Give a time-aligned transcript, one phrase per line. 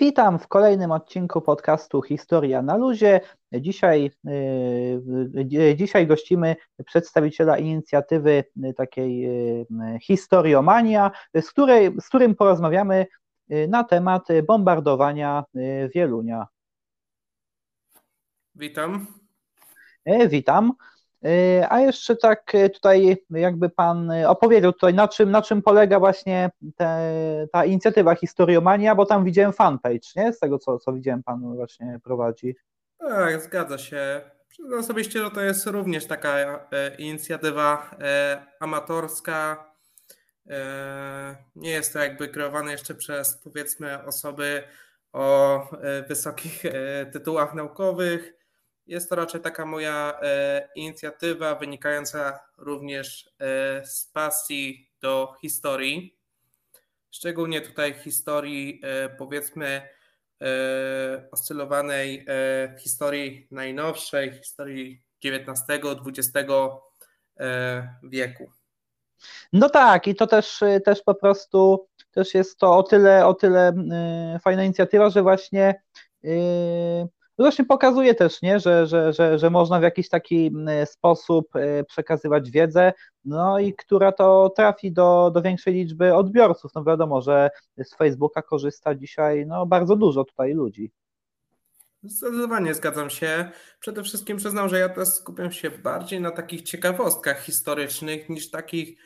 [0.00, 3.20] Witam w kolejnym odcinku podcastu Historia na Luzie.
[3.52, 4.10] Dzisiaj,
[5.74, 6.56] dzisiaj gościmy
[6.86, 8.44] przedstawiciela inicjatywy
[8.76, 9.28] takiej
[10.02, 13.06] Historiomania, z, której, z którym porozmawiamy
[13.68, 15.44] na temat bombardowania
[15.94, 16.46] Wielunia.
[18.54, 19.06] Witam.
[20.28, 20.72] Witam.
[21.24, 25.98] E, a jeszcze tak e, tutaj jakby Pan opowiedział tutaj, na czym, na czym polega
[25.98, 26.98] właśnie te,
[27.52, 30.32] ta inicjatywa Historiomania, bo tam widziałem fanpage, nie?
[30.32, 32.56] Z tego, co, co widziałem Pan właśnie prowadzi.
[32.98, 34.20] Tak, zgadza się.
[34.82, 39.70] Sobie szczerze, to jest również taka e, inicjatywa e, amatorska.
[40.50, 44.62] E, nie jest to jakby kreowane jeszcze przez powiedzmy osoby
[45.12, 46.62] o e, wysokich
[47.12, 48.43] tytułach naukowych
[48.86, 56.18] jest to raczej taka moja e, inicjatywa wynikająca również e, z pasji do historii.
[57.10, 59.88] Szczególnie tutaj historii, e, powiedzmy,
[61.32, 62.26] oscylowanej
[62.80, 66.50] historii najnowszej, historii XIX-XX
[68.02, 68.50] wieku.
[69.52, 73.72] No tak, i to też, też po prostu też jest to o tyle, o tyle
[74.42, 75.82] fajna inicjatywa, że właśnie
[77.38, 81.56] no właśnie pokazuje też, nie, że, że, że, że można w jakiś taki mm, sposób
[81.56, 82.92] e, przekazywać wiedzę,
[83.24, 86.70] no i która to trafi do, do większej liczby odbiorców.
[86.74, 87.50] No wiadomo, że
[87.84, 90.90] z Facebooka korzysta dzisiaj no, bardzo dużo tutaj ludzi.
[92.02, 93.50] Zdecydowanie zgadzam się.
[93.80, 98.98] Przede wszystkim przyznam, że ja też skupiam się bardziej na takich ciekawostkach historycznych niż takich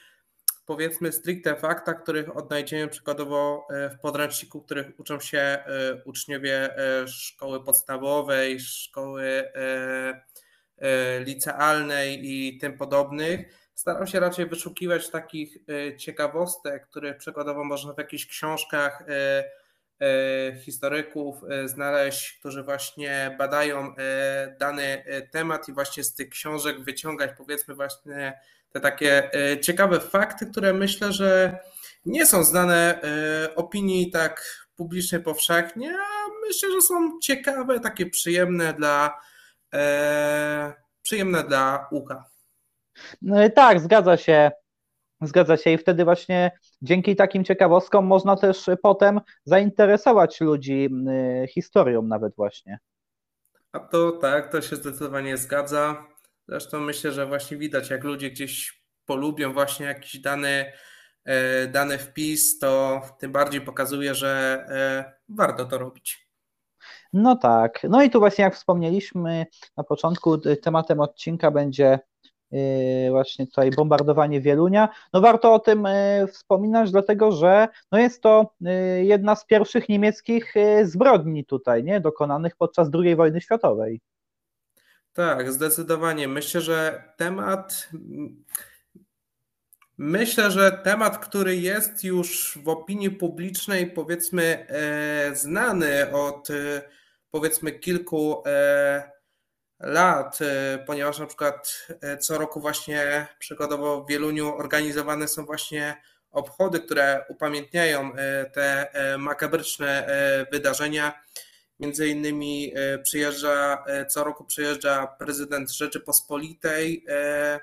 [0.69, 5.65] powiedzmy stricte faktach, których odnajdziemy przykładowo e, w podręczniku, których uczą się e,
[6.05, 9.53] uczniowie e, szkoły podstawowej, szkoły
[11.25, 13.71] licealnej i tym podobnych.
[13.75, 15.57] Staram się raczej wyszukiwać takich
[15.99, 19.05] ciekawostek, które przykładowo można w jakichś książkach
[20.61, 23.95] historyków znaleźć, którzy właśnie badają
[24.61, 28.39] dany temat i właśnie z tych książek wyciągać powiedzmy właśnie
[28.73, 31.59] te takie e, ciekawe fakty, które myślę, że
[32.07, 38.73] nie są znane e, opinii tak publicznej powszechnie, a myślę, że są ciekawe, takie przyjemne
[38.73, 39.21] dla
[39.75, 42.25] e, przyjemne dla ucha.
[43.23, 44.51] No tak, zgadza się.
[45.21, 46.51] Zgadza się i wtedy właśnie
[46.83, 50.89] dzięki takim ciekawostkom można też potem zainteresować ludzi
[51.49, 52.79] historią nawet właśnie.
[53.73, 56.07] A to tak, to się zdecydowanie zgadza.
[56.49, 60.73] Zresztą myślę, że właśnie widać, jak ludzie gdzieś polubią właśnie jakiś dany,
[61.25, 66.29] e, dany wpis, to tym bardziej pokazuje, że e, warto to robić.
[67.13, 67.81] No tak.
[67.89, 71.99] No i tu właśnie jak wspomnieliśmy na początku, tematem odcinka będzie
[72.53, 72.59] e,
[73.11, 74.89] właśnie tutaj bombardowanie Wielunia.
[75.13, 75.89] No warto o tym
[76.33, 78.55] wspominać, dlatego że no jest to
[79.03, 80.55] jedna z pierwszych niemieckich
[80.85, 84.01] zbrodni tutaj, nie, dokonanych podczas II wojny światowej.
[85.19, 86.29] Tak, zdecydowanie.
[86.29, 87.89] Myślę, że temat.
[89.99, 96.83] Myślę, że temat, który jest już w opinii publicznej, powiedzmy, e, znany od e,
[97.31, 99.11] powiedzmy kilku e,
[99.81, 100.39] lat,
[100.87, 101.89] ponieważ na przykład
[102.21, 108.13] co roku właśnie przykładowo w Wieluniu organizowane są właśnie obchody, które upamiętniają
[108.53, 110.07] te makabryczne
[110.53, 111.13] wydarzenia.
[111.81, 117.05] Między innymi e, przyjeżdża, e, co roku przyjeżdża prezydent Rzeczypospolitej.
[117.09, 117.61] E,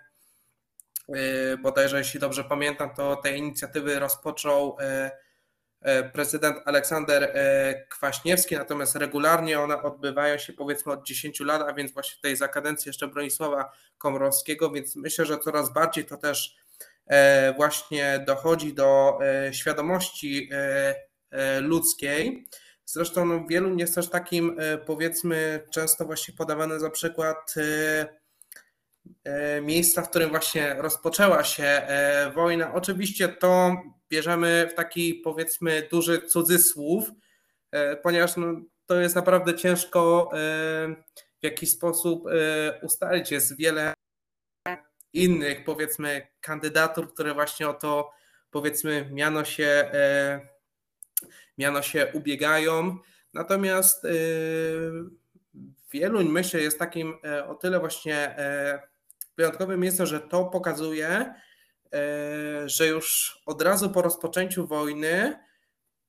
[1.62, 4.78] bodajże, jeśli dobrze pamiętam, to te inicjatywy rozpoczął
[6.14, 7.36] prezydent Aleksander
[7.90, 12.48] Kwaśniewski, natomiast regularnie one odbywają się powiedzmy od 10 lat, a więc właśnie tej za
[12.48, 16.56] kadencji jeszcze Bronisława Komorowskiego, więc myślę, że coraz bardziej to też
[17.56, 19.20] właśnie dochodzi do
[19.52, 20.50] świadomości
[21.62, 22.48] ludzkiej.
[22.86, 28.08] Zresztą no, wielu jest też takim, e, powiedzmy, często właśnie podawany za przykład e,
[29.24, 31.88] e, miejsca, w którym właśnie rozpoczęła się
[32.36, 32.74] wojna.
[32.74, 33.76] Oczywiście to
[34.10, 37.12] bierzemy w taki, powiedzmy, duży cudzysłów,
[38.04, 38.48] ponieważ no,
[38.86, 40.30] to jest naprawdę ciężko
[41.42, 42.24] w jakiś sposób
[42.82, 43.32] ustalić.
[43.32, 43.94] Jest wiele
[45.14, 48.12] innych, powiedzmy, kandydatur, które właśnie o to,
[48.52, 49.92] powiedzmy, miano się
[51.58, 52.98] miano się ubiegają.
[53.34, 54.10] Natomiast y,
[55.92, 58.80] Wieluń myślę jest takim e, o tyle właśnie e,
[59.38, 61.34] wyjątkowym miejscem, że to pokazuje,
[62.66, 65.40] że już od razu po rozpoczęciu wojny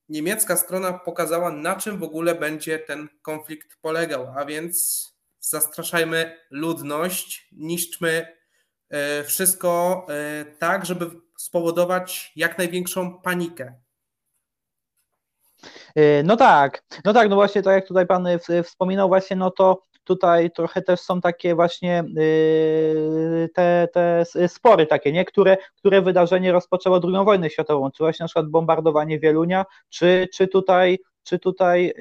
[0.08, 5.06] niemiecka strona pokazała, na czym w ogóle będzie ten konflikt polegał, a więc
[5.40, 8.36] zastraszajmy ludność, niszczmy
[9.24, 10.06] wszystko
[10.58, 13.74] tak, żeby spowodować jak największą panikę.
[16.24, 18.28] No tak, no tak, no właśnie tak jak tutaj Pan
[18.62, 25.12] wspominał właśnie, no to tutaj trochę też są takie właśnie yy, te, te spory takie,
[25.12, 25.24] nie?
[25.24, 30.48] Które, które wydarzenie rozpoczęło II wojnę światową, czy właśnie na przykład bombardowanie Wielunia, czy, czy
[30.48, 31.94] tutaj czy tutaj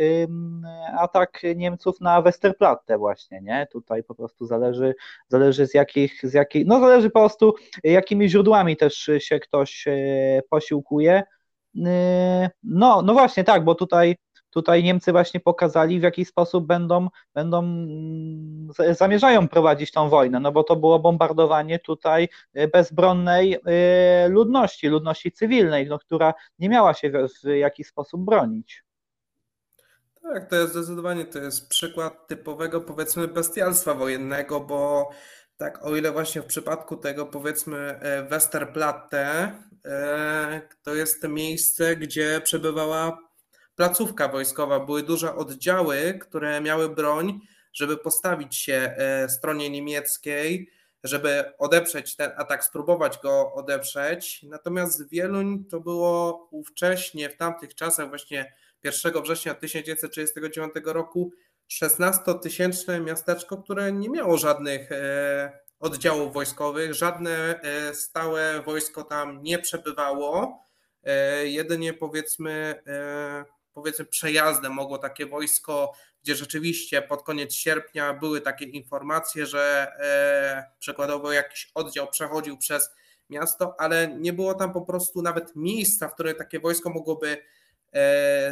[0.98, 3.68] atak Niemców na Westerplatte właśnie, nie?
[3.72, 4.96] Tutaj po prostu zależy,
[5.28, 7.54] zależy z jakich, z jakich, no zależy po prostu
[7.84, 9.86] jakimi źródłami też się ktoś
[10.50, 11.24] posiłkuje.
[11.76, 14.16] Yy, no, no właśnie tak, bo tutaj
[14.56, 20.52] tutaj Niemcy właśnie pokazali, w jaki sposób będą, będą mm, zamierzają prowadzić tą wojnę, no
[20.52, 26.94] bo to było bombardowanie tutaj y, bezbronnej y, ludności, ludności cywilnej, no, która nie miała
[26.94, 28.84] się w jakiś sposób bronić.
[30.22, 35.10] Tak, to jest zdecydowanie to jest przykład typowego powiedzmy bestialstwa wojennego, bo
[35.58, 39.52] tak, o ile właśnie w przypadku tego powiedzmy e, Westerplatte,
[39.86, 43.18] e, to jest miejsce, gdzie przebywała
[43.76, 47.40] placówka wojskowa, były duże oddziały, które miały broń,
[47.74, 50.72] żeby postawić się e, stronie niemieckiej,
[51.04, 54.44] żeby odeprzeć ten atak, spróbować go odeprzeć.
[54.44, 58.54] Natomiast Wieluń to było ówcześnie, w tamtych czasach, właśnie
[58.84, 61.32] 1 września 1939 roku,
[61.72, 69.60] 16-tysięczne miasteczko, które nie miało żadnych e, oddziałów wojskowych, żadne e, stałe wojsko tam nie
[69.60, 70.66] przebywało.
[71.44, 72.82] Jedynie powiedzmy
[73.76, 80.72] powiedzmy przejazdem mogło takie wojsko, gdzie rzeczywiście pod koniec sierpnia były takie informacje, że e,
[80.80, 82.90] przykładowo jakiś oddział przechodził przez
[83.30, 87.38] miasto, ale nie było tam po prostu nawet miejsca, w którym takie wojsko mogłoby e,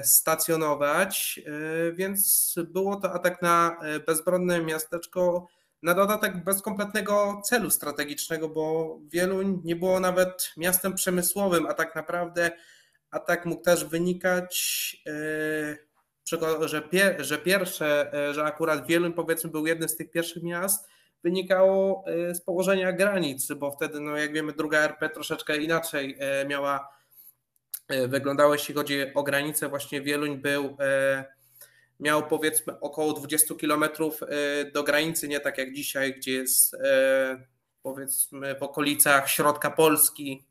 [0.03, 5.47] stacjonować, e, więc było to atak na bezbronne miasteczko,
[5.83, 11.95] na dodatek bez kompletnego celu strategicznego, bo wielu nie było nawet miastem przemysłowym, a tak
[11.95, 12.51] naprawdę
[13.11, 14.53] atak mógł też wynikać,
[15.07, 20.43] e, że, pie, że pierwsze, e, że akurat Wieluń powiedzmy był jednym z tych pierwszych
[20.43, 20.89] miast,
[21.23, 26.89] wynikało e, z położenia granic, bo wtedy, no jak wiemy, druga RP troszeczkę inaczej miała,
[27.89, 30.77] wyglądało, jeśli chodzi o granicę, właśnie Wieluń był,
[31.99, 34.19] miał powiedzmy około 20 kilometrów
[34.73, 36.75] do granicy, nie tak jak dzisiaj, gdzie jest
[37.83, 40.45] powiedzmy w okolicach środka Polski,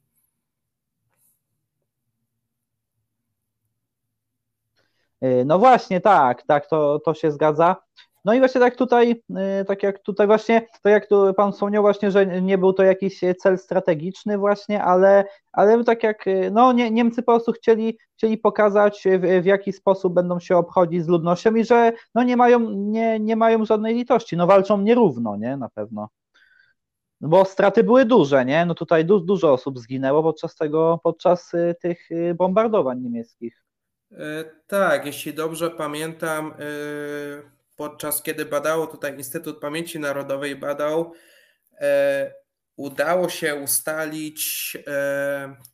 [5.47, 7.77] no właśnie, tak, tak, to, to się zgadza.
[8.25, 9.23] No i właśnie tak tutaj,
[9.61, 12.83] y, tak jak tutaj właśnie, tak jak tu Pan wspomniał właśnie, że nie był to
[12.83, 17.99] jakiś cel strategiczny właśnie, ale, ale tak jak, y, no nie, Niemcy po prostu chcieli,
[18.17, 22.37] chcieli pokazać w, w jaki sposób będą się obchodzić z ludnością i że no nie
[22.37, 26.09] mają, nie, nie mają żadnej litości, no walczą nierówno, nie, na pewno.
[27.21, 32.09] Bo straty były duże, nie, no tutaj du, dużo osób zginęło podczas tego, podczas tych
[32.35, 33.63] bombardowań niemieckich.
[34.13, 41.13] E, tak, jeśli dobrze pamiętam, e, podczas kiedy badało tutaj Instytut Pamięci Narodowej, badał,
[41.81, 42.35] e,
[42.77, 44.77] udało się ustalić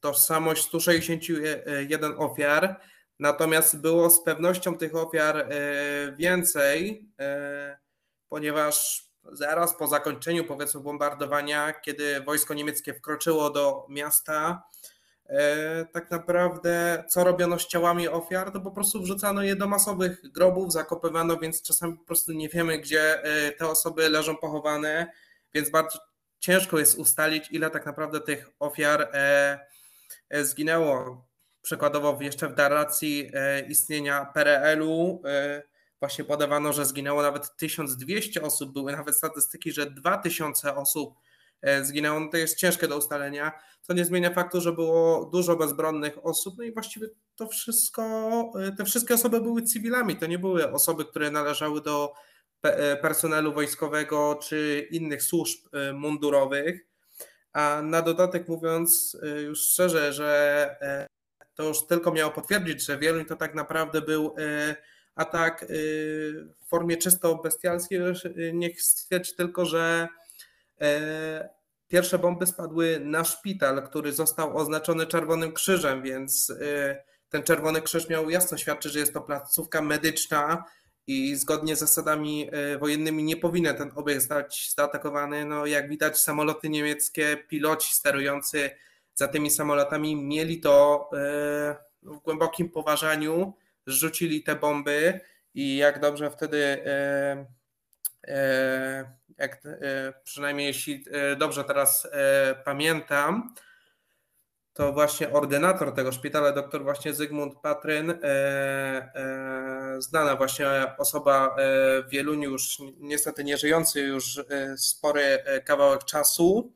[0.01, 2.81] tożsamość 161 ofiar,
[3.19, 5.49] natomiast było z pewnością tych ofiar
[6.17, 7.09] więcej,
[8.29, 14.98] ponieważ zaraz po zakończeniu powiedzmy bombardowania, kiedy wojsko niemieckie wkroczyło do miasta, E,
[15.93, 20.73] tak naprawdę co robiono z ciałami ofiar, to po prostu wrzucano je do masowych grobów,
[20.73, 25.13] zakopywano, więc czasami po prostu nie wiemy, gdzie e, te osoby leżą pochowane,
[25.55, 25.99] więc bardzo
[26.39, 29.59] ciężko jest ustalić, ile tak naprawdę tych ofiar e,
[30.45, 31.29] zginęło.
[31.63, 33.31] Przykładowo jeszcze w narracji
[33.69, 35.23] istnienia PRL-u
[36.01, 41.28] właśnie podawano, że zginęło nawet 1200 osób, były nawet statystyki, że 2000 osób E,
[41.83, 46.27] zginęło, no to jest ciężkie do ustalenia, co nie zmienia faktu, że było dużo bezbronnych
[46.27, 48.03] osób, no i właściwie to wszystko,
[48.61, 52.13] e, te wszystkie osoby były cywilami, to nie były osoby, które należały do
[52.63, 55.59] e, personelu wojskowego czy innych służb
[55.95, 56.87] mundurowych,
[57.53, 60.77] a na dodatek mówiąc już szczerze, że
[61.55, 64.35] to już tylko miało potwierdzić, że Wieluń to tak naprawdę był
[65.15, 68.01] atak w formie czysto bestialskiej,
[68.53, 70.28] niech stwierdzi tylko, że E,
[71.89, 78.09] pierwsze bomby spadły na szpital, który został oznaczony Czerwonym Krzyżem, więc e, ten Czerwony Krzyż
[78.09, 80.65] miał jasno świadczyć, że jest to placówka medyczna
[81.07, 85.45] i zgodnie z zasadami e, wojennymi nie powinien ten obiekt zostać zaatakowany.
[85.45, 88.71] No, jak widać, samoloty niemieckie, piloci sterujący
[89.15, 91.11] za tymi samolotami mieli to
[92.03, 93.53] w głębokim poważaniu,
[93.87, 95.21] rzucili te bomby
[95.55, 96.83] i jak dobrze wtedy
[99.39, 103.55] jak, e, przynajmniej jeśli e, dobrze teraz e, pamiętam,
[104.73, 108.15] to właśnie ordynator tego szpitala, doktor właśnie Zygmunt Patryn,
[109.99, 110.67] znana właśnie
[110.99, 114.41] osoba w Wieluniu, już niestety nieżyjący już
[114.77, 116.73] spory kawałek czasu,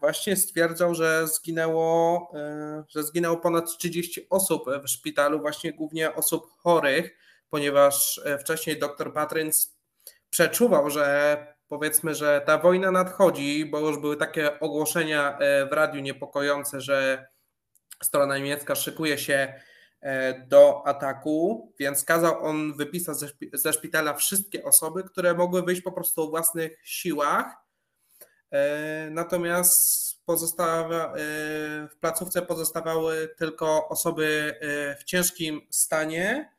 [0.00, 2.32] właśnie stwierdzał, że zginęło,
[2.88, 7.16] że zginęło ponad 30 osób w szpitalu, właśnie głównie osób chorych,
[7.50, 9.50] ponieważ wcześniej dr Patryn
[10.30, 11.36] przeczuwał, że
[11.70, 17.28] powiedzmy, że ta wojna nadchodzi, bo już były takie ogłoszenia e, w radiu niepokojące, że
[18.02, 19.54] strona niemiecka szykuje się
[20.00, 23.16] e, do ataku, więc kazał on wypisać
[23.52, 27.46] ze szpitala wszystkie osoby, które mogły wyjść po prostu o własnych siłach.
[28.50, 31.12] E, natomiast pozostała,
[31.90, 34.54] w placówce pozostawały tylko osoby
[35.00, 36.52] w ciężkim stanie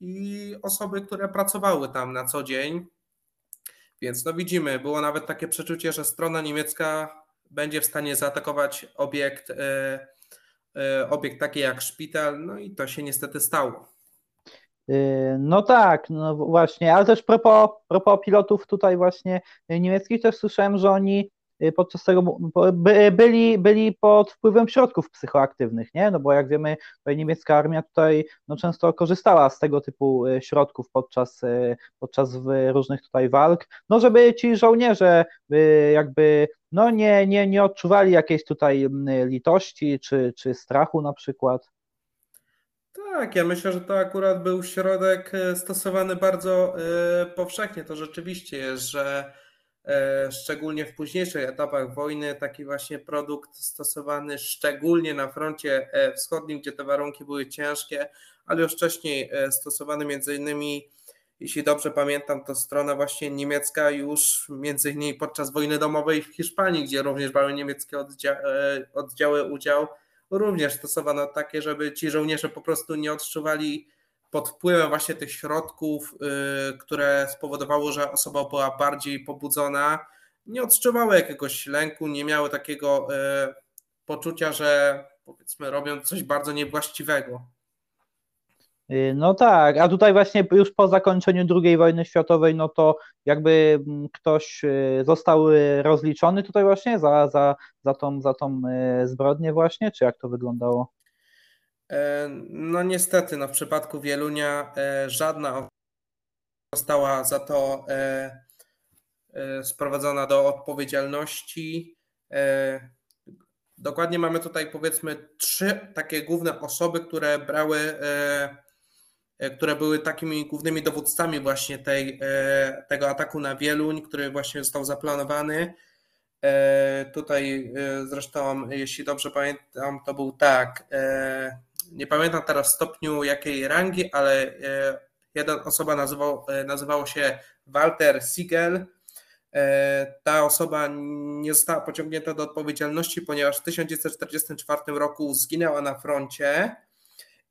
[0.00, 2.86] i osoby, które pracowały tam na co dzień.
[4.02, 9.50] Więc no widzimy, było nawet takie przeczucie, że strona niemiecka będzie w stanie zaatakować obiekt,
[9.50, 10.06] e,
[10.76, 13.96] e, obiekt taki jak szpital, no i to się niestety stało.
[14.90, 20.78] Y, no tak, no właśnie, ale też propos, propos pilotów tutaj właśnie niemieckich też słyszałem,
[20.78, 21.30] że oni
[21.76, 22.38] podczas tego
[23.10, 26.10] byli, byli pod wpływem środków psychoaktywnych, nie?
[26.10, 30.90] No bo jak wiemy, niemiecka armia tutaj no, często korzystała z tego typu y, środków
[30.90, 32.38] podczas, y, podczas
[32.72, 35.24] różnych tutaj walk, no żeby ci żołnierze
[35.92, 41.70] jakby no nie, nie, nie odczuwali jakiejś tutaj mm, litości czy, czy strachu na przykład.
[42.94, 46.76] Tak, ja myślę, że to akurat był środek stosowany bardzo
[47.36, 47.84] powszechnie.
[47.84, 49.32] To rzeczywiście jest, że
[50.30, 56.72] szczególnie w późniejszych etapach wojny, taki właśnie produkt stosowany szczególnie na froncie e, wschodnim, gdzie
[56.72, 58.08] te warunki były ciężkie,
[58.46, 60.88] ale już wcześniej e, stosowany między innymi,
[61.40, 66.84] jeśli dobrze pamiętam, to strona właśnie niemiecka już między innymi podczas wojny domowej w Hiszpanii,
[66.84, 68.36] gdzie również brały niemieckie oddzia
[68.94, 69.86] oddziały udział,
[70.30, 73.88] również stosowano takie, żeby ci żołnierze po prostu nie odczuwali
[74.36, 76.14] pod wpływem właśnie tych środków,
[76.72, 80.06] y, które spowodowało, że osoba była bardziej pobudzona,
[80.46, 83.54] nie odczuwały jakiegoś lęku, nie miały takiego y,
[84.06, 87.46] poczucia, że powiedzmy robią coś bardzo niewłaściwego.
[88.90, 93.78] Y, no tak, a tutaj właśnie już po zakończeniu II wojny światowej, no to jakby
[93.86, 94.62] mm, ktoś
[95.02, 95.46] został
[95.82, 98.62] rozliczony tutaj właśnie za, za, za, tą, za tą
[99.04, 100.95] zbrodnię właśnie, czy jak to wyglądało?
[101.92, 105.68] E, no niestety, no w przypadku Wielunia e, żadna
[106.74, 108.46] została za to e,
[109.62, 111.96] sprowadzona do odpowiedzialności.
[113.78, 117.98] Dokładnie mamy tutaj powiedzmy trzy takie główne osoby, które brały,
[119.56, 122.20] które były takimi głównymi dowódcami właśnie tej,
[122.88, 125.74] tego ataku na Wieluń, który właśnie został zaplanowany.
[127.14, 127.72] Tutaj
[128.06, 130.84] zresztą, jeśli dobrze pamiętam, to był tak
[131.92, 134.98] nie pamiętam teraz stopniu jakiej rangi, ale e,
[135.34, 138.86] jedna osoba nazywał, e, nazywało się Walter Siegel.
[139.54, 140.88] E, ta osoba
[141.40, 146.76] nie została pociągnięta do odpowiedzialności, ponieważ w 1944 roku zginęła na froncie.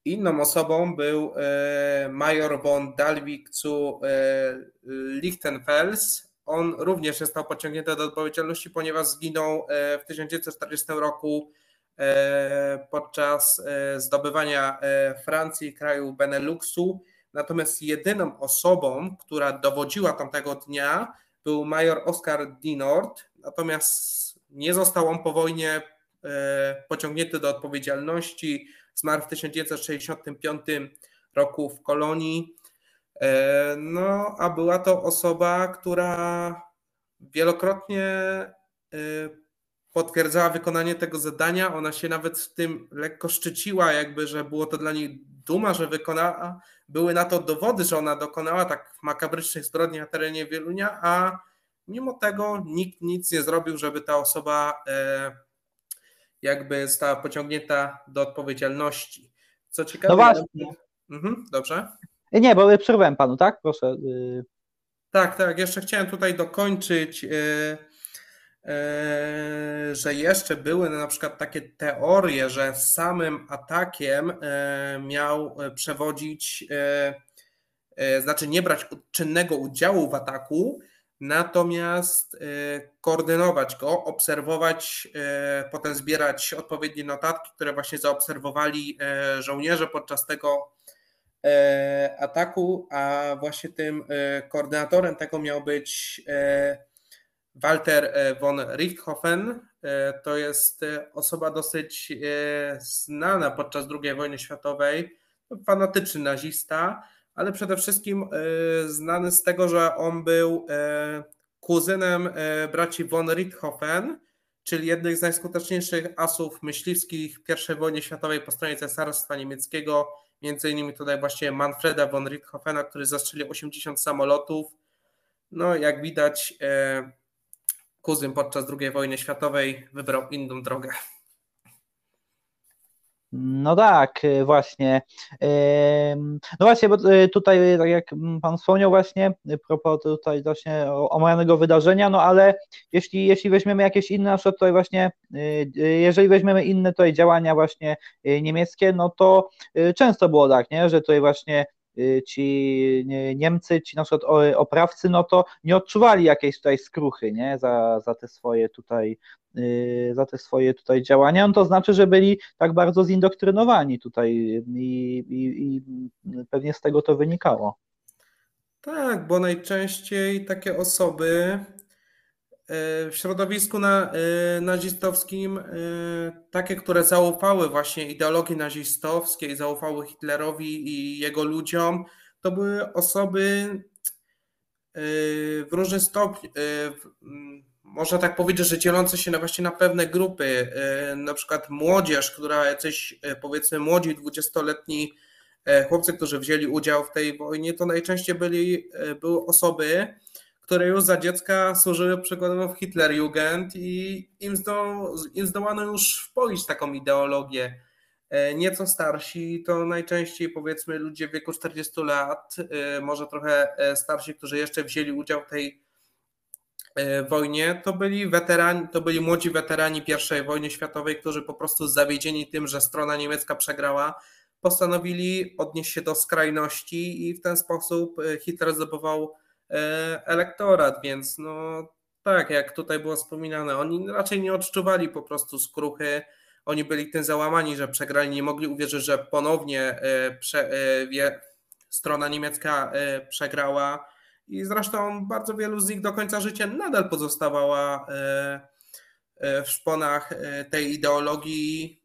[0.06, 1.34] Inną osobą był
[2.10, 4.02] major von Dalwig zu
[5.22, 6.32] Lichtenfels.
[6.46, 9.68] On również został pociągnięty do odpowiedzialności, ponieważ zginął
[10.04, 11.52] w 1940 roku
[12.92, 17.04] podczas e, zdobywania e, Francji, kraju Beneluxu.
[17.34, 25.24] Natomiast jedyną osobą, która dowodziła tamtego dnia, był major Oskar Dinort, natomiast nie został on
[25.24, 25.82] po wojnie
[26.88, 28.68] pociągnięty do odpowiedzialności.
[28.96, 30.62] Zmarł w 1965
[31.36, 32.56] roku w kolonii.
[33.78, 36.62] No, a była to osoba, która
[37.20, 38.08] wielokrotnie
[39.96, 41.74] potwierdzała wykonanie tego zadania.
[41.74, 45.88] Ona się nawet w tym lekko szczyciła, jakby, że było to dla niej duma, że
[45.88, 46.62] wykonała.
[46.90, 51.40] Były na to dowody, że ona dokonała tak makabrycznych zbrodni na terenie Wielunia, a
[51.88, 55.32] mimo tego nikt nic nie zrobił, żeby ta osoba e,
[56.42, 59.32] jakby została pociągnięta do odpowiedzialności.
[59.70, 60.14] Co ciekawe.
[60.14, 60.76] No właśnie.
[61.10, 61.88] Mhm, dobrze.
[62.32, 63.62] Nie, bo przerwałem panu, tak?
[63.62, 63.88] Proszę.
[63.88, 64.46] Y-
[65.12, 65.60] tak, tak.
[65.60, 67.26] Jeszcze chciałem tutaj dokończyć.
[68.66, 69.06] Yy
[69.92, 76.66] E, że jeszcze były na przykład takie teorie, że samym atakiem e, miał przewodzić,
[77.98, 80.80] e, znaczy nie brać czynnego udziału w ataku,
[81.20, 82.38] natomiast
[83.02, 85.08] koordynować go, obserwować,
[85.72, 88.98] potem zbierać odpowiednie notatki, które właśnie zaobserwowali
[89.40, 90.72] żołnierze podczas tego
[92.20, 94.04] ataku, a właśnie tym
[94.50, 96.22] koordynatorem tego miał być
[97.56, 99.60] Walter von Richthofen
[100.24, 100.82] to jest
[101.14, 102.14] osoba dosyć
[102.80, 105.20] znana podczas II wojny światowej,
[105.66, 107.04] fanatyczny nazista,
[107.36, 108.30] ale przede wszystkim
[108.86, 110.68] znany z tego, że on był
[111.60, 112.30] kuzynem
[112.72, 114.20] braci von Richthofen,
[114.64, 117.38] czyli jednych z najskuteczniejszych asów myśliwskich
[117.70, 123.06] I wojnie światowej po stronie Cesarstwa Niemieckiego, między innymi tutaj właśnie Manfreda von Richthofena, który
[123.06, 124.66] zastrzelił 80 samolotów.
[125.52, 127.12] No jak widać e,
[128.06, 130.90] kuzyn podczas II wojny światowej wybrał inną drogę.
[133.32, 135.02] No tak, y, właśnie.
[136.60, 138.06] No właśnie, bo y, tutaj, tak jak
[138.42, 142.60] Pan wspomniał właśnie, y, propos tutaj właśnie omawianego wydarzenia, no ale
[142.92, 145.12] jeśli, jeśli weźmiemy jakieś inne, na przykład tutaj właśnie,
[145.76, 149.50] jeżeli weźmiemy inne tutaj działania właśnie niemieckie, no to
[149.96, 151.75] często było tak, nie, że tutaj właśnie Y,
[152.28, 158.00] ci Niemcy, ci na przykład oprawcy, no to nie odczuwali jakiejś tutaj skruchy, nie, za,
[158.00, 159.18] za te swoje tutaj,
[159.58, 164.36] y, za te swoje tutaj działania, no to znaczy, że byli tak bardzo zindoktrynowani tutaj
[164.76, 165.82] i, i, i
[166.50, 167.78] pewnie z tego to wynikało.
[168.82, 171.60] Tak, bo najczęściej takie osoby
[172.68, 175.64] w środowisku na, e, nazistowskim e,
[176.52, 182.06] takie, które zaufały właśnie ideologii nazistowskiej, zaufały Hitlerowi i jego ludziom,
[182.42, 183.68] to były osoby
[184.98, 186.50] w różnym stopniu,
[187.84, 190.72] można tak powiedzieć, że dzielące się na właśnie na pewne grupy,
[191.16, 195.14] na przykład młodzież, która jacyś powiedzmy młodzi, dwudziestoletni
[195.90, 198.90] chłopcy, którzy wzięli udział w tej wojnie, to najczęściej byli,
[199.22, 200.16] były osoby,
[200.66, 204.96] które już za dziecka służyły przykładowo w Hitlerjugend i im, zdo,
[205.34, 207.80] im zdołano już wpoić taką ideologię.
[208.30, 213.96] E, nieco starsi to najczęściej powiedzmy ludzie w wieku 40 lat, e, może trochę e,
[213.96, 215.86] starsi, którzy jeszcze wzięli udział w tej
[217.30, 220.02] wojnie, to byli weterani, to byli młodzi weterani
[220.40, 224.22] I wojny światowej, którzy po prostu zawiedzieni tym, że strona niemiecka przegrała,
[224.62, 229.34] postanowili odnieść się do skrajności i w ten sposób Hitler zdobywał
[230.26, 231.88] elektorat, więc no
[232.24, 236.22] tak, jak tutaj było wspominane, oni raczej nie odczuwali po prostu skruchy,
[236.66, 241.42] oni byli tym załamani, że przegrali, nie mogli uwierzyć, że ponownie e, prze, e, wie,
[241.90, 242.92] strona niemiecka
[243.30, 244.10] przegrała.
[244.48, 248.08] I zresztą bardzo wielu z nich do końca życia nadal pozostawała
[249.66, 250.30] w szponach
[250.72, 252.02] tej ideologii,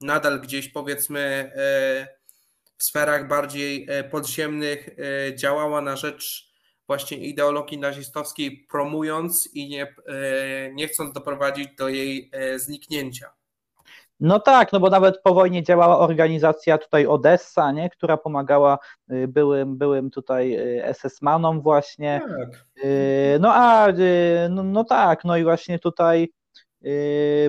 [0.00, 1.52] nadal gdzieś powiedzmy
[2.78, 6.54] w sferach bardziej e, podziemnych e, działała na rzecz
[6.86, 13.30] właśnie ideologii nazistowskiej, promując i nie, e, nie chcąc doprowadzić do jej zniknięcia.
[14.20, 18.78] No tak, no bo nawet po wojnie działała organizacja tutaj Odessa, nie, która pomagała
[19.28, 20.58] byłym, byłym tutaj
[20.92, 22.20] SS-manom właśnie.
[22.28, 22.64] Tak.
[23.40, 23.86] No a
[24.50, 26.32] no, no tak, no i właśnie tutaj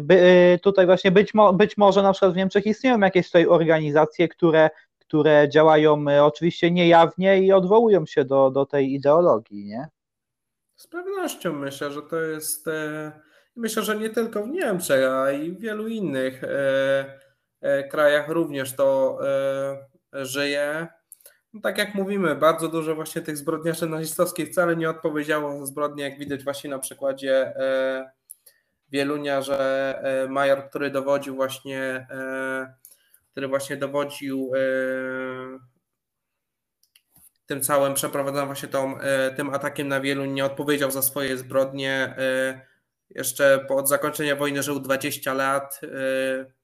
[0.01, 4.27] by, tutaj właśnie być, mo, być może na przykład w Niemczech istnieją jakieś tutaj organizacje,
[4.27, 4.69] które
[5.07, 9.87] które działają e, oczywiście niejawnie i odwołują się do, do tej ideologii, nie?
[10.75, 12.67] Z pewnością myślę, że to jest.
[12.67, 13.11] E,
[13.55, 19.19] myślę, że nie tylko w Niemczech, a i w wielu innych e, krajach również to
[20.13, 20.87] żyje.
[21.53, 26.03] No, tak jak mówimy, bardzo dużo właśnie tych zbrodniarzy nazistowskich wcale nie odpowiedziało za zbrodnie,
[26.03, 27.53] jak widać właśnie na przykładzie
[28.89, 32.07] Wielunia, że major, który dowodził właśnie
[33.35, 34.59] który właśnie dowodził e,
[37.45, 41.93] tym całym przeprowadzonym właśnie tą, e, tym atakiem na wielu, nie odpowiedział za swoje zbrodnie.
[42.17, 42.61] E,
[43.09, 45.81] jeszcze po zakończeniu wojny żył 20 lat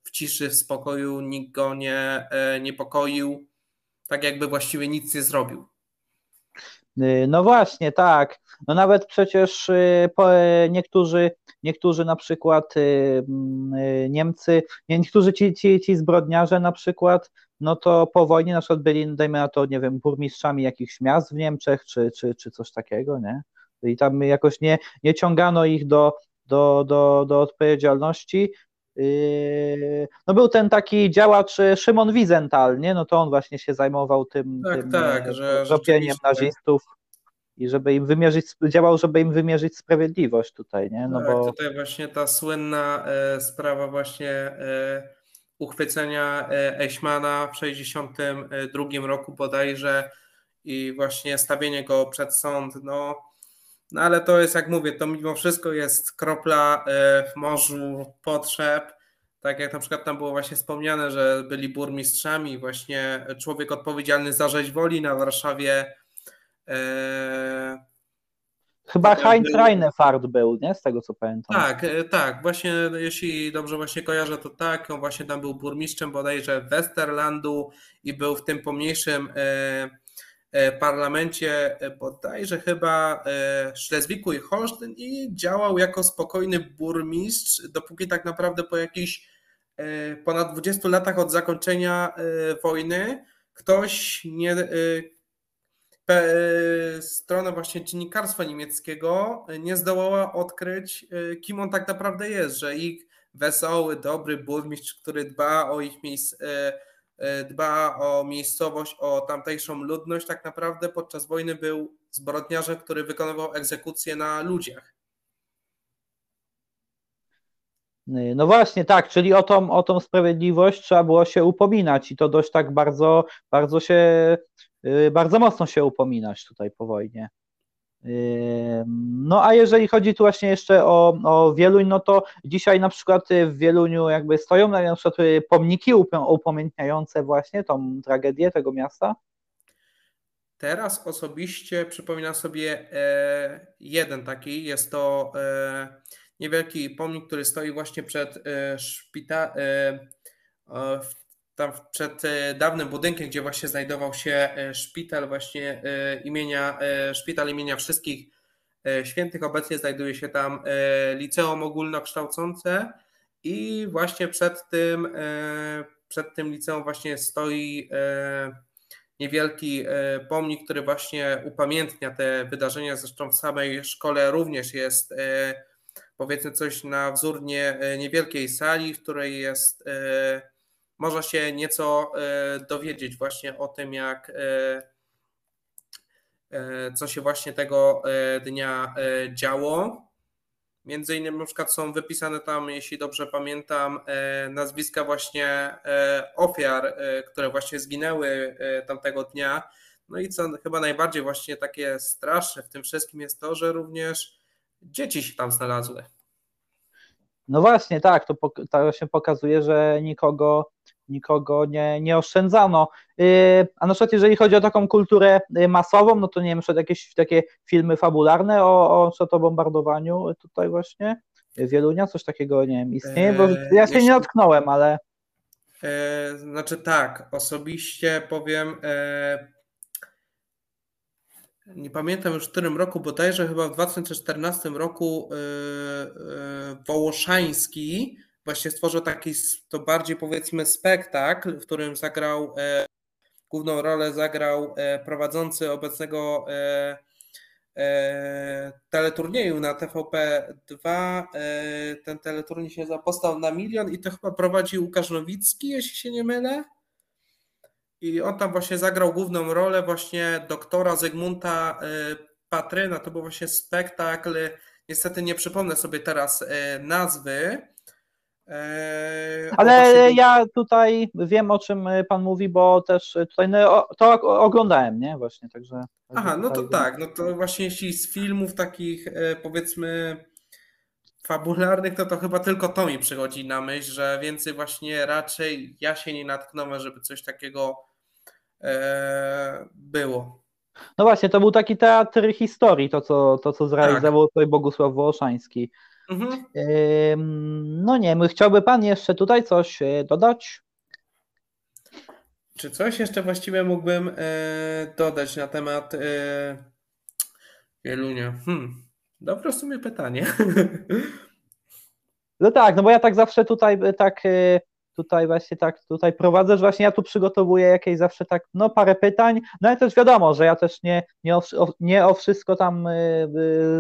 [0.03, 2.27] w ciszy, w spokoju, nikt go nie
[2.61, 3.47] niepokoił,
[4.07, 5.70] tak jakby właściwie nic nie zrobił.
[7.27, 8.39] No właśnie, tak.
[8.67, 9.71] No nawet przecież
[10.69, 11.31] niektórzy
[11.63, 17.75] niektórzy na przykład y, mm, y, Niemcy, niektórzy ci, ci, ci zbrodniarze na przykład, no
[17.75, 21.35] to po wojnie na przykład byli, dajmy na to, nie wiem, burmistrzami jakichś miast w
[21.35, 23.41] Niemczech, czy, czy, czy coś takiego, nie?
[23.83, 26.13] I tam jakoś nie, nie ciągano ich do,
[26.45, 28.53] do, do, do odpowiedzialności.
[28.97, 32.93] Y, no był ten taki działacz Szymon Wiesenthal, nie?
[32.93, 36.83] No to on właśnie się zajmował tym, tak, tym tak, że robieniem nazistów
[37.57, 41.07] i żeby im wymierzyć, działał, żeby im wymierzyć sprawiedliwość tutaj, nie?
[41.07, 41.45] No tak, bo...
[41.45, 45.09] tutaj właśnie ta słynna e, sprawa właśnie e,
[45.59, 50.11] uchwycenia e, Eichmana w 1962 roku bodajże
[50.63, 53.30] i właśnie stawienie go przed sąd, no,
[53.91, 58.93] no ale to jest jak mówię, to mimo wszystko jest kropla e, w morzu potrzeb,
[59.39, 64.49] tak jak na przykład tam było właśnie wspomniane, że byli burmistrzami, właśnie człowiek odpowiedzialny za
[64.49, 65.93] rzeź woli na Warszawie
[66.67, 67.85] E,
[68.87, 70.75] Chyba Heinz Reinefart był, nie?
[70.75, 71.61] Z tego co pamiętam.
[71.61, 72.41] Tak, tak.
[72.41, 74.91] Właśnie, jeśli dobrze właśnie kojarzę, to tak.
[74.91, 77.69] On właśnie tam był burmistrzem bodajże Westerlandu
[78.03, 79.29] i był w tym pomniejszym
[80.79, 83.23] parlamencie bodajże chyba
[83.75, 89.29] Szlezwiku i Holsztyn i działał jako spokojny burmistrz, dopóki tak naprawdę po jakichś
[90.25, 92.13] ponad 20 latach od zakończenia
[92.63, 94.55] wojny ktoś nie
[97.01, 101.05] strona właśnie dziennikarstwa niemieckiego nie zdołała odkryć,
[101.41, 106.35] kim on tak naprawdę jest, że ich wesoły, dobry burmistrz, który dba o ich miejsc,
[107.49, 114.15] dba o miejscowość, o tamtejszą ludność, tak naprawdę podczas wojny był zbrodniarzem, który wykonywał egzekucje
[114.15, 114.93] na ludziach.
[118.35, 122.29] No właśnie, tak, czyli o tą, o tą sprawiedliwość trzeba było się upominać i to
[122.29, 124.37] dość tak bardzo, bardzo się,
[124.85, 127.29] y, bardzo mocno się upominać tutaj po wojnie.
[129.07, 133.27] No a jeżeli chodzi tu właśnie jeszcze o, o Wieluń, no to dzisiaj na przykład
[133.47, 135.15] w Wieluniu jakby stoją na przykład
[135.49, 135.93] pomniki
[136.27, 139.15] upamiętniające właśnie tą tragedię tego miasta.
[140.57, 145.87] Teraz osobiście przypominam sobie e, jeden taki, jest to e,
[146.39, 148.39] niewielki pomnik, który stoi właśnie przed
[148.77, 149.99] szpitalem,
[151.61, 152.21] tam przed
[152.55, 155.81] dawnym budynkiem, gdzie właśnie znajdował się szpital właśnie
[156.23, 156.79] imienia,
[157.13, 158.27] szpital imienia wszystkich
[159.03, 159.43] świętych.
[159.43, 160.63] Obecnie znajduje się tam
[161.15, 162.93] liceum ogólnokształcące
[163.43, 165.07] i właśnie przed tym,
[166.07, 167.89] przed tym liceum właśnie stoi
[169.19, 169.85] niewielki
[170.29, 172.95] pomnik, który właśnie upamiętnia te wydarzenia.
[172.95, 175.13] Zresztą w samej szkole również jest
[176.21, 180.50] powiedzmy coś na wzór nie, e, niewielkiej sali, w której jest, e,
[181.01, 184.31] można się nieco e, dowiedzieć właśnie o tym, jak
[186.95, 188.03] co się właśnie tego
[188.45, 188.95] dnia
[189.33, 190.07] działo.
[190.85, 193.99] Między innymi na przykład są wypisane tam, jeśli dobrze pamiętam,
[194.49, 195.75] nazwiska właśnie
[196.35, 196.95] ofiar,
[197.31, 199.63] które właśnie zginęły tamtego dnia.
[200.09, 204.39] No i co chyba najbardziej właśnie takie straszne w tym wszystkim jest to, że również
[204.81, 206.03] dzieci się tam znalazły.
[207.47, 208.33] No właśnie, tak, to,
[208.69, 210.71] to właśnie pokazuje, że nikogo,
[211.09, 212.87] nikogo nie, nie oszczędzano.
[213.17, 216.61] Yy, a na przykład jeżeli chodzi o taką kulturę y, masową, no to nie wiem,
[216.61, 221.21] na jakieś takie filmy fabularne o, o, o bombardowaniu tutaj właśnie,
[221.57, 224.97] Wielunia, coś takiego, nie wiem, istnieje, bo eee, ja się nie dotknąłem, ale...
[225.83, 229.47] Eee, znaczy tak, osobiście powiem, e,
[231.75, 239.01] nie pamiętam już w którym roku, bodajże chyba w 2014 roku yy, Wołoszański właśnie stworzył
[239.01, 239.33] taki
[239.69, 242.85] to bardziej powiedzmy spektakl, w którym zagrał e,
[243.49, 246.97] główną rolę zagrał e, prowadzący obecnego e,
[248.89, 251.23] teleturnieju na TVP2.
[252.05, 256.23] Ten teleturniej się zapostał na milion i to chyba prowadził Łukasz Nowicki, jeśli się nie
[256.23, 256.63] mylę.
[258.01, 261.79] I on tam właśnie zagrał główną rolę właśnie doktora Zygmunta
[262.11, 262.15] y,
[262.49, 262.99] Patryna.
[262.99, 264.49] To był właśnie spektakl.
[264.89, 266.47] Niestety nie przypomnę sobie teraz y,
[266.79, 267.67] nazwy.
[268.51, 270.15] Y, Ale właśnie...
[270.15, 275.17] ja tutaj wiem o czym pan mówi, bo też tutaj no, to oglądałem, nie?
[275.17, 275.83] Właśnie, także.
[276.15, 279.05] Aha, no to tak, no to właśnie jeśli z filmów takich
[279.43, 280.17] powiedzmy
[281.27, 285.95] fabularnych, to to chyba tylko to mi przychodzi na myśl, że więcej właśnie raczej ja
[285.95, 287.91] się nie natknąłem, żeby coś takiego
[288.63, 290.41] E, było.
[290.97, 294.33] No właśnie, to był taki teatr historii, to co, to, co zrealizował tak.
[294.33, 295.71] tutaj Bogusław Wołoszański.
[296.11, 296.45] Mhm.
[297.83, 300.61] No nie wiem, chciałby Pan jeszcze tutaj coś e, dodać?
[302.57, 305.93] Czy coś jeszcze właściwie mógłbym e, dodać na temat
[307.85, 308.33] Wielunia?
[308.45, 308.73] Hmm.
[309.21, 310.25] Dobre w sumie pytanie.
[312.39, 314.21] No tak, no bo ja tak zawsze tutaj tak
[314.95, 318.95] tutaj właśnie tak tutaj prowadzę, że właśnie ja tu przygotowuję jakieś zawsze tak, no parę
[318.95, 321.43] pytań, no ale też wiadomo, że ja też nie, nie, o,
[321.79, 323.27] nie o wszystko tam y,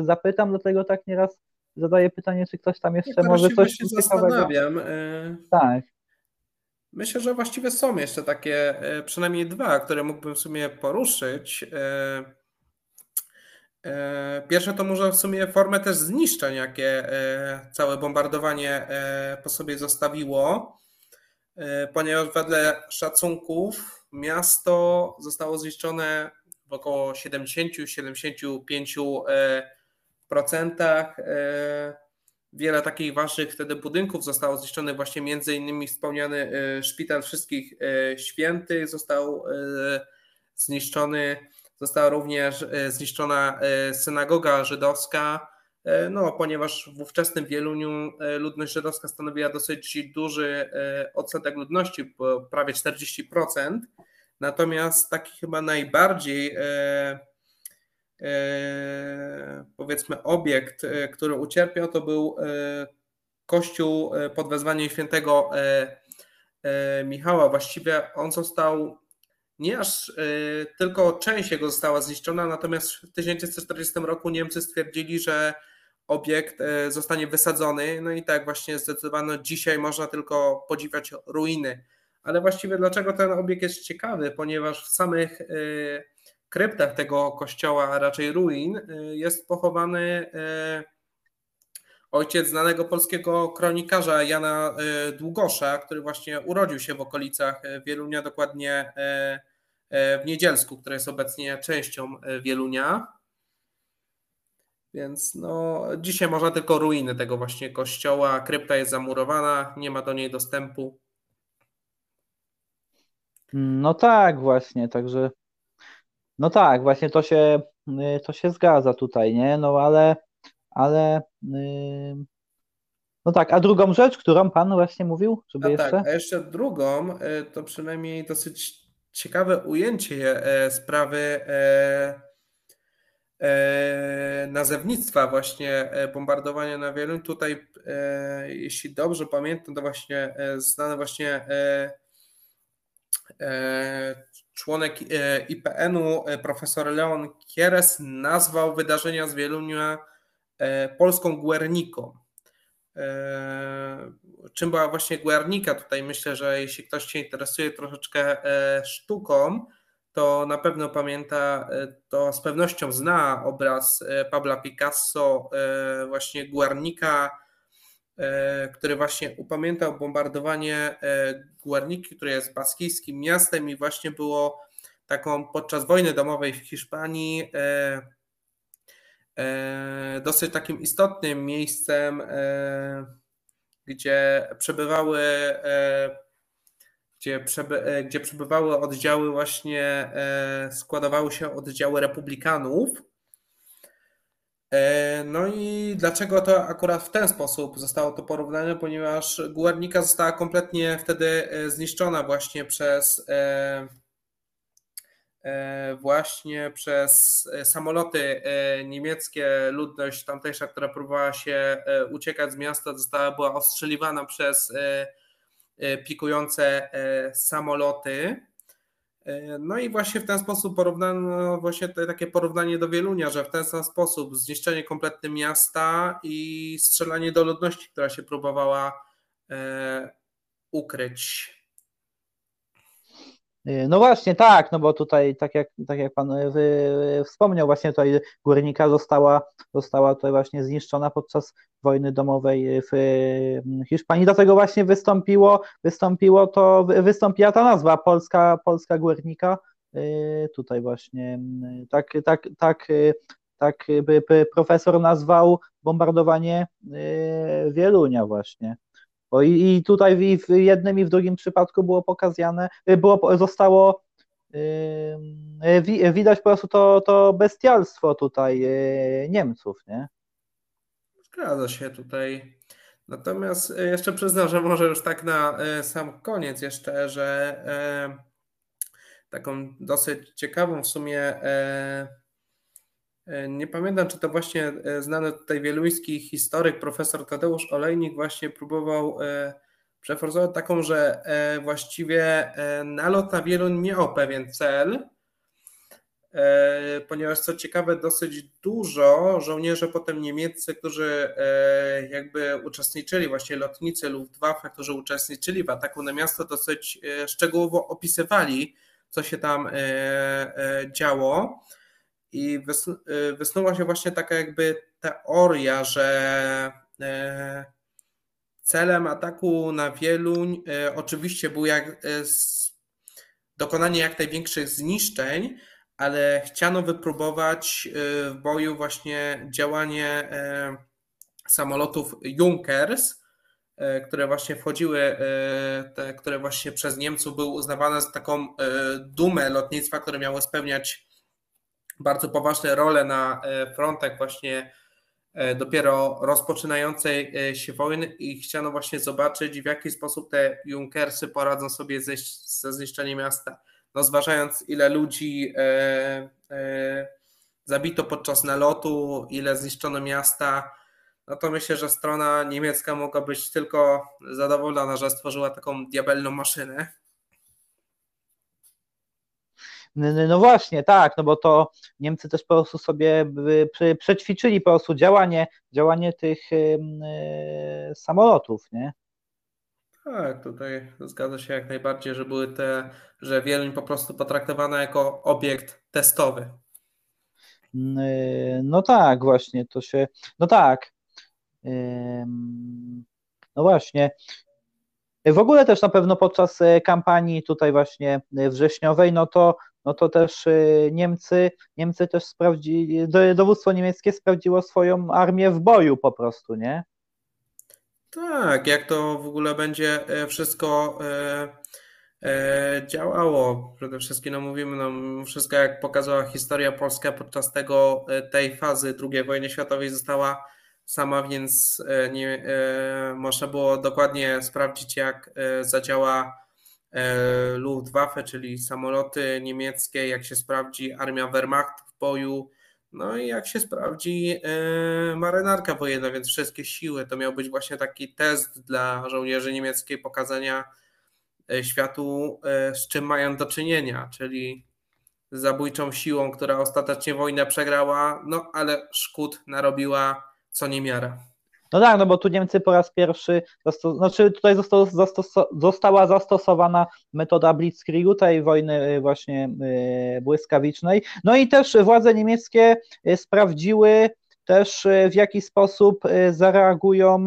[0.01, 1.37] y, zapytam, dlatego tak nieraz
[1.75, 4.77] zadaję pytanie, czy ktoś tam jeszcze może coś się zastanawiam.
[4.77, 5.83] Y, tak.
[6.93, 11.65] Myślę, że właściwie są jeszcze takie przynajmniej dwa, które mógłbym w sumie poruszyć.
[14.47, 17.09] Pierwsze to może w sumie formę też zniszczeń, jakie
[17.71, 18.87] całe bombardowanie
[19.43, 20.77] po sobie zostawiło.
[21.55, 26.31] E, ponieważ wedle szacunków miasto zostało zniszczone
[26.67, 29.61] w około 70-75%.
[31.17, 31.93] E,
[32.53, 37.73] wiele takich ważnych wtedy budynków zostało zniszczonych, właśnie między innymi wspomniany e, Szpital Wszystkich
[38.17, 39.43] Świętych został
[40.55, 41.37] zniszczony.
[41.77, 43.59] Została również zniszczona
[43.93, 45.47] synagoga żydowska,
[46.09, 50.69] no, ponieważ w ówczesnym Wieluniu ludność żydowska stanowiła dosyć duży
[51.13, 52.15] odsetek ludności,
[52.51, 53.79] prawie 40%.
[54.39, 56.57] Natomiast taki chyba najbardziej
[59.77, 62.35] powiedzmy obiekt, który ucierpiał, to był
[63.45, 65.49] kościół pod wezwaniem świętego
[67.05, 67.49] Michała.
[67.49, 68.97] Właściwie on został
[69.59, 70.11] nie aż
[70.77, 75.53] tylko część jego została zniszczona, natomiast w 1940 roku Niemcy stwierdzili, że
[76.07, 76.57] obiekt
[76.89, 78.01] zostanie wysadzony.
[78.01, 81.83] No i tak właśnie zdecydowano, dzisiaj można tylko podziwiać ruiny.
[82.23, 84.31] Ale właściwie dlaczego ten obiekt jest ciekawy?
[84.31, 85.41] Ponieważ w samych
[86.51, 90.31] kryptach tego kościoła, a raczej ruin, y, jest pochowany
[90.79, 90.83] y,
[92.11, 94.75] ojciec znanego polskiego kronikarza Jana
[95.09, 98.93] y, Długosza, który właśnie urodził się w okolicach Wielunia, dokładnie
[99.91, 103.07] w Niedzielsku, które jest obecnie częścią Wielunia.
[104.93, 108.39] Więc no, dzisiaj można tylko ruiny tego właśnie kościoła.
[108.39, 110.99] Krypta jest zamurowana, nie ma do niej dostępu.
[113.53, 115.31] No tak, właśnie, także
[116.41, 119.57] no tak, właśnie to się, y, to się zgadza tutaj, nie?
[119.57, 120.15] No ale,
[120.69, 122.25] ale yy...
[123.25, 125.91] no tak, a drugą rzecz, którą pan właśnie mówił, żeby a jeszcze?
[125.91, 131.39] Tak, a jeszcze drugą, y, to przynajmniej dosyć ciekawe ujęcie sprawy
[134.47, 137.19] nazewnictwa właśnie bombardowania na wielu.
[137.19, 137.67] Tutaj,
[138.47, 141.45] jeśli dobrze pamiętam, to właśnie znane właśnie
[144.61, 149.97] członek e, IPN-u, e, profesor Leon Kieres, nazwał wydarzenia z Wielunia
[150.57, 152.13] e, polską Guerniką.
[154.53, 155.75] Czym była właśnie Guernica?
[155.75, 158.37] Tutaj myślę, że jeśli ktoś się interesuje troszeczkę
[158.83, 159.65] sztuką,
[160.11, 161.69] to na pewno pamięta,
[162.09, 165.49] to z pewnością zna obraz Pabla Picasso,
[166.07, 167.29] właśnie Guernica,
[168.73, 170.95] który właśnie upamiętał bombardowanie
[171.63, 174.61] Guerniki, które jest baskijskim miastem i właśnie było
[175.11, 178.01] taką podczas wojny domowej w Hiszpanii e,
[179.37, 183.05] e, dosyć takim istotnym miejscem, e,
[183.85, 185.19] gdzie przebywały
[187.19, 190.11] gdzie, przeby, gdzie przebywały oddziały właśnie,
[190.71, 192.89] składowały się oddziały republikanów.
[195.25, 198.75] No i dlaczego to akurat w ten sposób zostało to porównane?
[198.75, 203.25] Ponieważ Guernica została kompletnie wtedy zniszczona właśnie przez
[205.43, 209.71] E, właśnie przez e, samoloty e, niemieckie.
[209.71, 214.73] Ludność tamtejsza, która próbowała się uciekać z miasta, została była ostrzeliwana przez
[216.07, 216.89] pikujące
[217.33, 218.45] samoloty.
[219.59, 223.65] No i właśnie w ten sposób porównano właśnie takie porównanie do Wielunia, że w ten
[223.65, 229.05] sam sposób zniszczenie kompletnie miasta i strzelanie do ludności, która się próbowała
[230.71, 231.60] ukryć.
[233.67, 236.51] Y, no właśnie, tak, no bo tutaj, tak jak, tak jak Pan y,
[237.19, 239.41] y, wspomniał, właśnie tutaj Górnika została,
[239.73, 242.95] została tutaj właśnie zniszczona podczas wojny domowej w
[243.89, 249.57] Hiszpanii, dlatego właśnie wystąpiło, wystąpiło to, wystąpiła ta nazwa Polska, Polska Górnika,
[250.55, 251.39] tutaj właśnie,
[251.89, 252.87] tak, tak, tak,
[253.57, 256.67] tak by profesor nazwał bombardowanie
[257.71, 258.77] Wielunia właśnie.
[259.31, 263.37] Bo i, i tutaj i w jednym i w drugim przypadku było pokazane, y, było,
[263.37, 264.03] zostało
[264.53, 270.07] yy, widać po prostu to, to bestialstwo tutaj yy, Niemców, nie?
[271.21, 272.57] Zgadza się tutaj.
[273.07, 277.55] Natomiast y, jeszcze przyznam, że może już tak na sam koniec jeszcze, że
[279.29, 281.41] taką dosyć ciekawą w sumie
[283.49, 289.21] nie pamiętam, czy to właśnie e, znany tutaj wieluński historyk, profesor Tadeusz Olejnik właśnie próbował
[289.21, 289.53] e,
[290.01, 291.21] przeforsować taką, że
[291.63, 292.53] właściwie
[292.85, 295.09] nalot na Wieluń miał pewien cel,
[297.07, 301.35] ponieważ co ciekawe, dosyć dużo żołnierzy potem niemieccy, którzy
[302.09, 308.75] jakby uczestniczyli, właśnie lotnicy Luftwaffe, którzy uczestniczyli w ataku na miasto, dosyć szczegółowo opisywali,
[309.09, 309.69] co się tam
[310.91, 311.59] działo.
[312.31, 312.59] I
[313.09, 317.65] y, wysnuła się właśnie taka jakby teoria, że e,
[318.61, 322.07] celem ataku na Wieluń e, oczywiście było jak,
[323.57, 325.57] dokonanie jak największych zniszczeń,
[325.97, 327.89] ale chciano wypróbować
[328.31, 330.29] w boju właśnie działanie
[331.47, 333.21] samolotów Junkers,
[334.07, 335.17] które właśnie wchodziły,
[335.95, 338.47] te, które właśnie przez Niemców były uznawane za taką
[338.99, 341.07] dumę lotnictwa, które miało spełniać
[342.03, 343.41] bardzo poważne role na
[343.75, 344.71] frontach właśnie
[345.55, 352.01] dopiero rozpoczynającej się wojny i chciano właśnie zobaczyć, w jaki sposób te Junkersy poradzą sobie
[352.01, 352.13] ze,
[352.45, 353.57] ze zniszczeniem miasta.
[353.95, 357.07] No, zważając, ile ludzi e, e,
[357.65, 360.71] zabito podczas nalotu, ile zniszczono miasta,
[361.27, 367.00] no to myślę, że strona niemiecka mogła być tylko zadowolona, że stworzyła taką diabelną maszynę.
[369.95, 373.25] No właśnie, tak, no bo to Niemcy też po prostu sobie
[373.99, 378.93] przećwiczyli po prostu działanie, działanie tych yy, samolotów, nie?
[380.03, 382.89] Tak, tutaj zgadza się jak najbardziej, że były te,
[383.21, 386.49] że Wieluń po prostu potraktowana jako obiekt testowy.
[388.63, 390.07] No tak, właśnie, to się,
[390.39, 390.91] no tak.
[393.55, 394.11] No właśnie.
[395.25, 399.93] W ogóle też na pewno podczas e, kampanii tutaj właśnie e, wrześniowej, no to, no
[399.93, 400.51] to też e,
[400.91, 406.83] Niemcy, Niemcy też sprawdzili, dowództwo niemieckie sprawdziło swoją armię w boju po prostu, nie?
[408.11, 411.47] Tak, jak to w ogóle będzie e, wszystko e,
[412.23, 413.73] e, działało.
[413.77, 419.23] Przede wszystkim no mówimy, no wszystko jak pokazała historia polska podczas tego, tej fazy II
[419.23, 420.45] wojny światowej została
[420.85, 422.43] sama, więc nie,
[423.15, 426.40] można było dokładnie sprawdzić jak zadziała
[427.55, 432.51] Luftwaffe, czyli samoloty niemieckie, jak się sprawdzi armia Wehrmachtu w boju,
[432.93, 437.77] no i jak się sprawdzi e, marynarka wojenna, więc wszystkie siły, to miał być właśnie
[437.77, 440.63] taki test dla żołnierzy niemieckiej pokazania
[441.51, 444.65] e, światu, e, z czym mają do czynienia, czyli
[445.31, 451.30] zabójczą siłą, która ostatecznie wojnę przegrała, no ale szkód narobiła co niemiara.
[451.73, 453.41] No tak, no bo tu Niemcy po raz pierwszy,
[453.95, 454.87] znaczy tutaj został,
[455.57, 459.49] została zastosowana metoda Blitzkriegu, tej wojny y, właśnie
[460.17, 461.03] y, błyskawicznej.
[461.23, 462.75] No i też władze niemieckie
[463.07, 464.09] y, sprawdziły
[464.45, 467.25] też w jaki sposób zareagują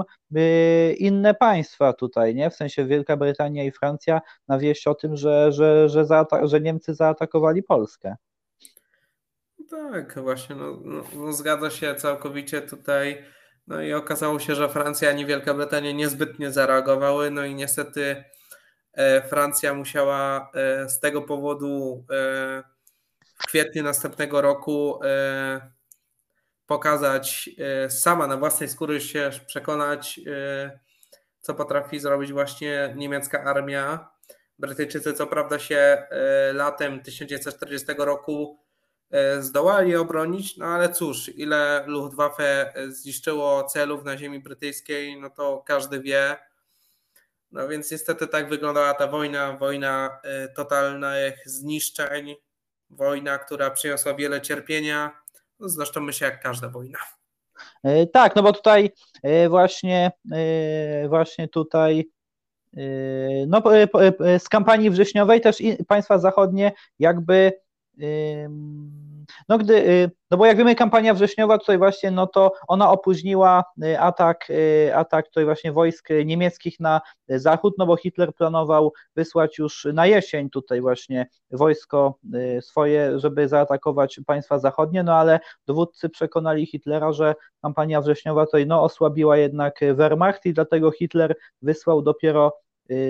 [0.99, 2.51] inne państwa tutaj, nie?
[2.51, 6.07] W sensie Wielka Brytania i Francja na wieść o tym, że, że, że,
[6.43, 8.17] że Niemcy zaatakowali Polskę.
[9.71, 13.25] Tak, właśnie, no, no, no zgadza się całkowicie tutaj
[13.67, 18.25] no i okazało się, że Francja ani Wielka Brytania niezbytnie zareagowały, no i niestety
[18.93, 22.63] e, Francja musiała e, z tego powodu e,
[23.43, 25.01] w kwietniu następnego roku
[26.67, 27.51] pokazać
[27.89, 30.21] sama na własnej skóry się przekonać,
[31.41, 34.09] co potrafi zrobić właśnie niemiecka armia.
[34.59, 36.07] Brytyjczycy co prawda się
[36.53, 38.64] latem 1940 roku
[39.41, 46.01] zdołali obronić, no ale cóż, ile Luftwaffe zniszczyło celów na ziemi brytyjskiej, no to każdy
[46.01, 46.37] wie.
[47.53, 52.35] No więc niestety tak wyglądała ta wojna, wojna e, totalnych zniszczeń,
[52.91, 55.21] wojna, która przyniosła wiele cierpienia,
[55.61, 56.99] no zresztą myślę jak każda wojna.
[57.85, 58.93] E, tak, no bo tutaj
[59.49, 60.13] właśnie,
[61.09, 62.09] właśnie tutaj
[63.47, 63.63] no,
[64.39, 65.57] z kampanii wrześniowej też
[65.89, 67.53] państwa zachodnie jakby
[69.49, 73.65] no gdy, y, no bo jak wiemy, kampania wrześniowa tutaj właśnie, no to ona opóźniła
[73.85, 79.59] y, atak, y, atak tutaj właśnie wojsk niemieckich na zachód, no bo Hitler planował wysłać
[79.59, 82.19] już na jesień tutaj właśnie wojsko
[82.61, 88.83] swoje, żeby zaatakować państwa zachodnie, no ale dowódcy przekonali Hitlera, że kampania wrześniowa tutaj no
[88.83, 92.64] osłabiła jednak Wehrmacht i dlatego Hitler wysłał dopiero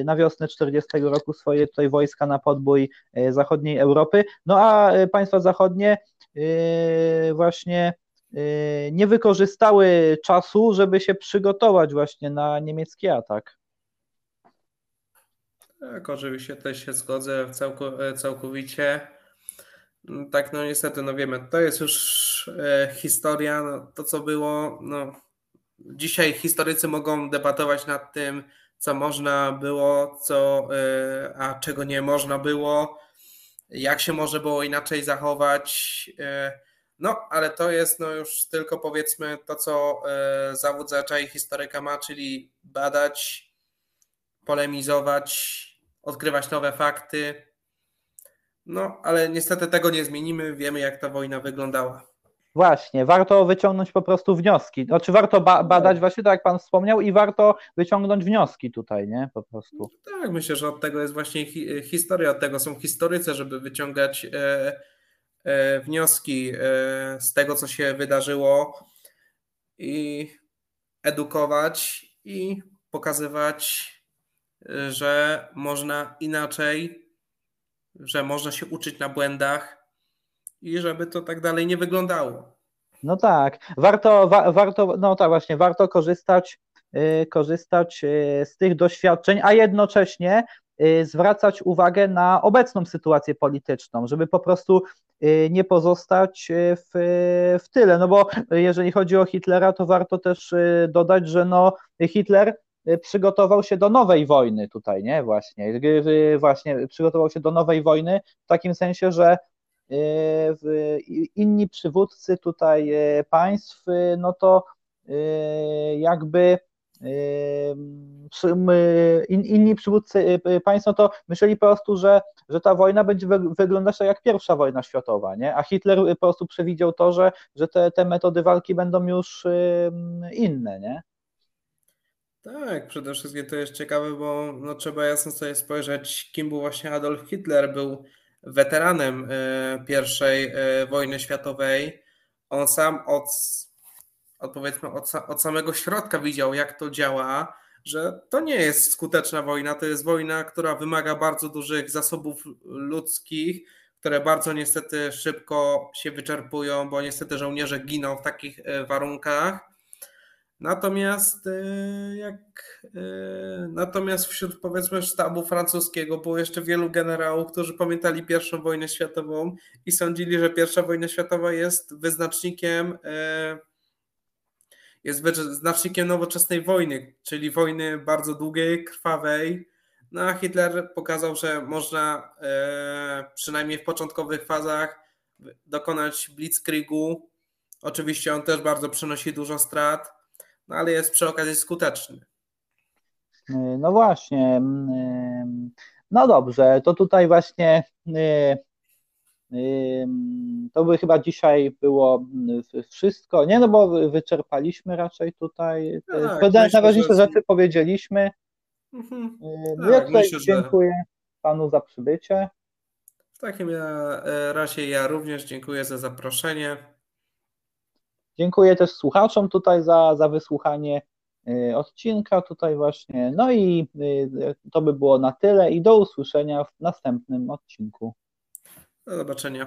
[0.05, 4.25] na wiosnę 40 roku swoje tutaj wojska na podbój y, zachodniej Europy.
[4.47, 5.99] No a y, państwa zachodnie
[7.35, 7.95] właśnie
[8.93, 13.57] nie wykorzystały czasu, żeby się przygotować właśnie na niemiecki atak.
[15.81, 17.51] Tak, oczywiście też się zgodzę
[18.17, 19.01] całkowicie.
[20.33, 25.13] Tak, no niestety, no wiemy, to jest już e, historia, no, to co było, no
[25.79, 28.45] dzisiaj historycy mogą debatować nad tym,
[28.85, 32.99] co można było, co, e, a czego nie można było,
[33.69, 36.11] jak się może było inaczej zachować.
[36.19, 36.61] E,
[36.99, 41.99] no, ale to jest no już tylko powiedzmy to, co e, zawód zaczęli historyka ma,
[41.99, 43.49] czyli badać,
[44.45, 45.33] polemizować,
[46.03, 47.47] odkrywać nowe fakty.
[48.67, 50.55] No, ale niestety tego nie zmienimy.
[50.55, 52.14] Wiemy, jak ta wojna wyglądała.
[52.55, 54.85] Właśnie, warto wyciągnąć po prostu wnioski.
[54.85, 59.31] Znaczy warto ba badać właśnie tak jak Pan wspomniał i warto wyciągnąć wnioski tutaj, nie?
[59.35, 59.91] Po prostu.
[60.05, 64.27] Tak, myślę, że od tego jest właśnie hi historia, od tego są historycy, żeby wyciągać
[64.33, 64.81] e,
[65.45, 66.61] e, wnioski e,
[67.21, 68.85] z tego, co się wydarzyło
[69.79, 70.31] i
[71.03, 73.93] edukować i pokazywać,
[74.69, 77.09] e, że można inaczej,
[78.01, 79.84] że można się uczyć na błędach
[80.65, 82.43] i żeby to tak dalej nie wyglądało.
[83.03, 86.59] No tak, warto, wa, warto, no tak właśnie, warto korzystać,
[86.97, 90.45] y, korzystać y, z tych doświadczeń, a jednocześnie
[90.83, 94.83] y, zwracać uwagę na obecną sytuację polityczną, żeby po prostu
[95.51, 96.91] nie pozostać w,
[97.65, 97.99] w tyle.
[97.99, 100.55] No bo jeżeli chodzi o Hitlera, to warto też
[100.89, 101.73] dodać, że no
[102.09, 102.57] Hitler
[103.03, 105.23] przygotował się do nowej wojny tutaj, nie?
[105.23, 105.81] Właśnie,
[106.39, 109.37] właśnie przygotował się do nowej wojny w takim sensie, że
[111.37, 114.65] inni przywódcy tutaj e, państw, e, no to
[115.09, 115.15] e,
[115.99, 116.59] jakby
[119.35, 123.27] inni przywódcy państw, no to myśleli po prostu, że, że ta wojna będzie
[123.59, 125.57] wyglądać tak jak pierwsza wojna światowa, nie?
[125.57, 129.47] a Hitler po prostu przewidział to, że, że te, te metody walki będą już
[130.33, 131.03] inne, nie?
[132.43, 136.93] Tak, przede wszystkim to jest ciekawe, bo no, trzeba jasno sobie spojrzeć, kim był właśnie
[136.93, 137.75] Adolf Hitler.
[137.75, 138.05] Był
[138.47, 142.03] weteranem e, pierwszej e, wojny światowej.
[142.51, 143.25] On sam od,
[144.39, 149.43] od powiedzmy od, od samego środka widział, jak to działa, że to nie jest skuteczna
[149.43, 153.69] wojna, to jest wojna, która wymaga bardzo dużych zasobów ludzkich,
[154.01, 159.74] które bardzo niestety szybko się wyczerpują, bo niestety żołnierze giną w takich e, warunkach.
[160.61, 162.35] Natomiast y, jak
[162.85, 162.91] y,
[163.69, 169.93] natomiast wśród powiedzmy sztabu francuskiego było jeszcze wielu generałów, którzy pamiętali pierwszą wojnę światową i
[169.93, 173.59] sądzili, że pierwsza wojna światowa jest wyznacznikiem y,
[175.05, 179.69] jest wyznacznikiem nowoczesnej wojny, czyli wojny bardzo długiej, krwawej.
[180.13, 182.35] No a Hitler pokazał, że można
[183.35, 185.01] przynajmniej w początkowych fazach
[185.67, 187.31] dokonać blitzkriegu.
[187.83, 190.14] Oczywiście on też bardzo przynosi dużo strat
[190.69, 192.21] no ale jest przy okazji skuteczny.
[193.79, 194.57] No właśnie.
[194.57, 195.71] Mm,
[196.11, 198.13] no dobrze, to tutaj właśnie y,
[199.53, 200.07] y,
[200.73, 202.27] to by chyba dzisiaj było
[202.91, 203.45] wszystko.
[203.45, 206.01] Nie, no bo wyczerpaliśmy raczej tutaj.
[206.07, 208.31] Tak, myślę, najważniejsze rzeczy powiedzieliśmy.
[208.93, 209.39] Mhm.
[209.43, 211.13] Y, no tak, ja tutaj myślę, dziękuję że...
[211.43, 212.49] panu za przybycie.
[213.33, 216.77] W takim e, razie ja również dziękuję za zaproszenie.
[218.39, 221.03] Dziękuję też słuchaczom tutaj za, za wysłuchanie
[221.49, 223.33] y, odcinka tutaj właśnie.
[223.37, 228.15] No i y, to by było na tyle i do usłyszenia w następnym odcinku.
[229.07, 229.67] Do zobaczenia.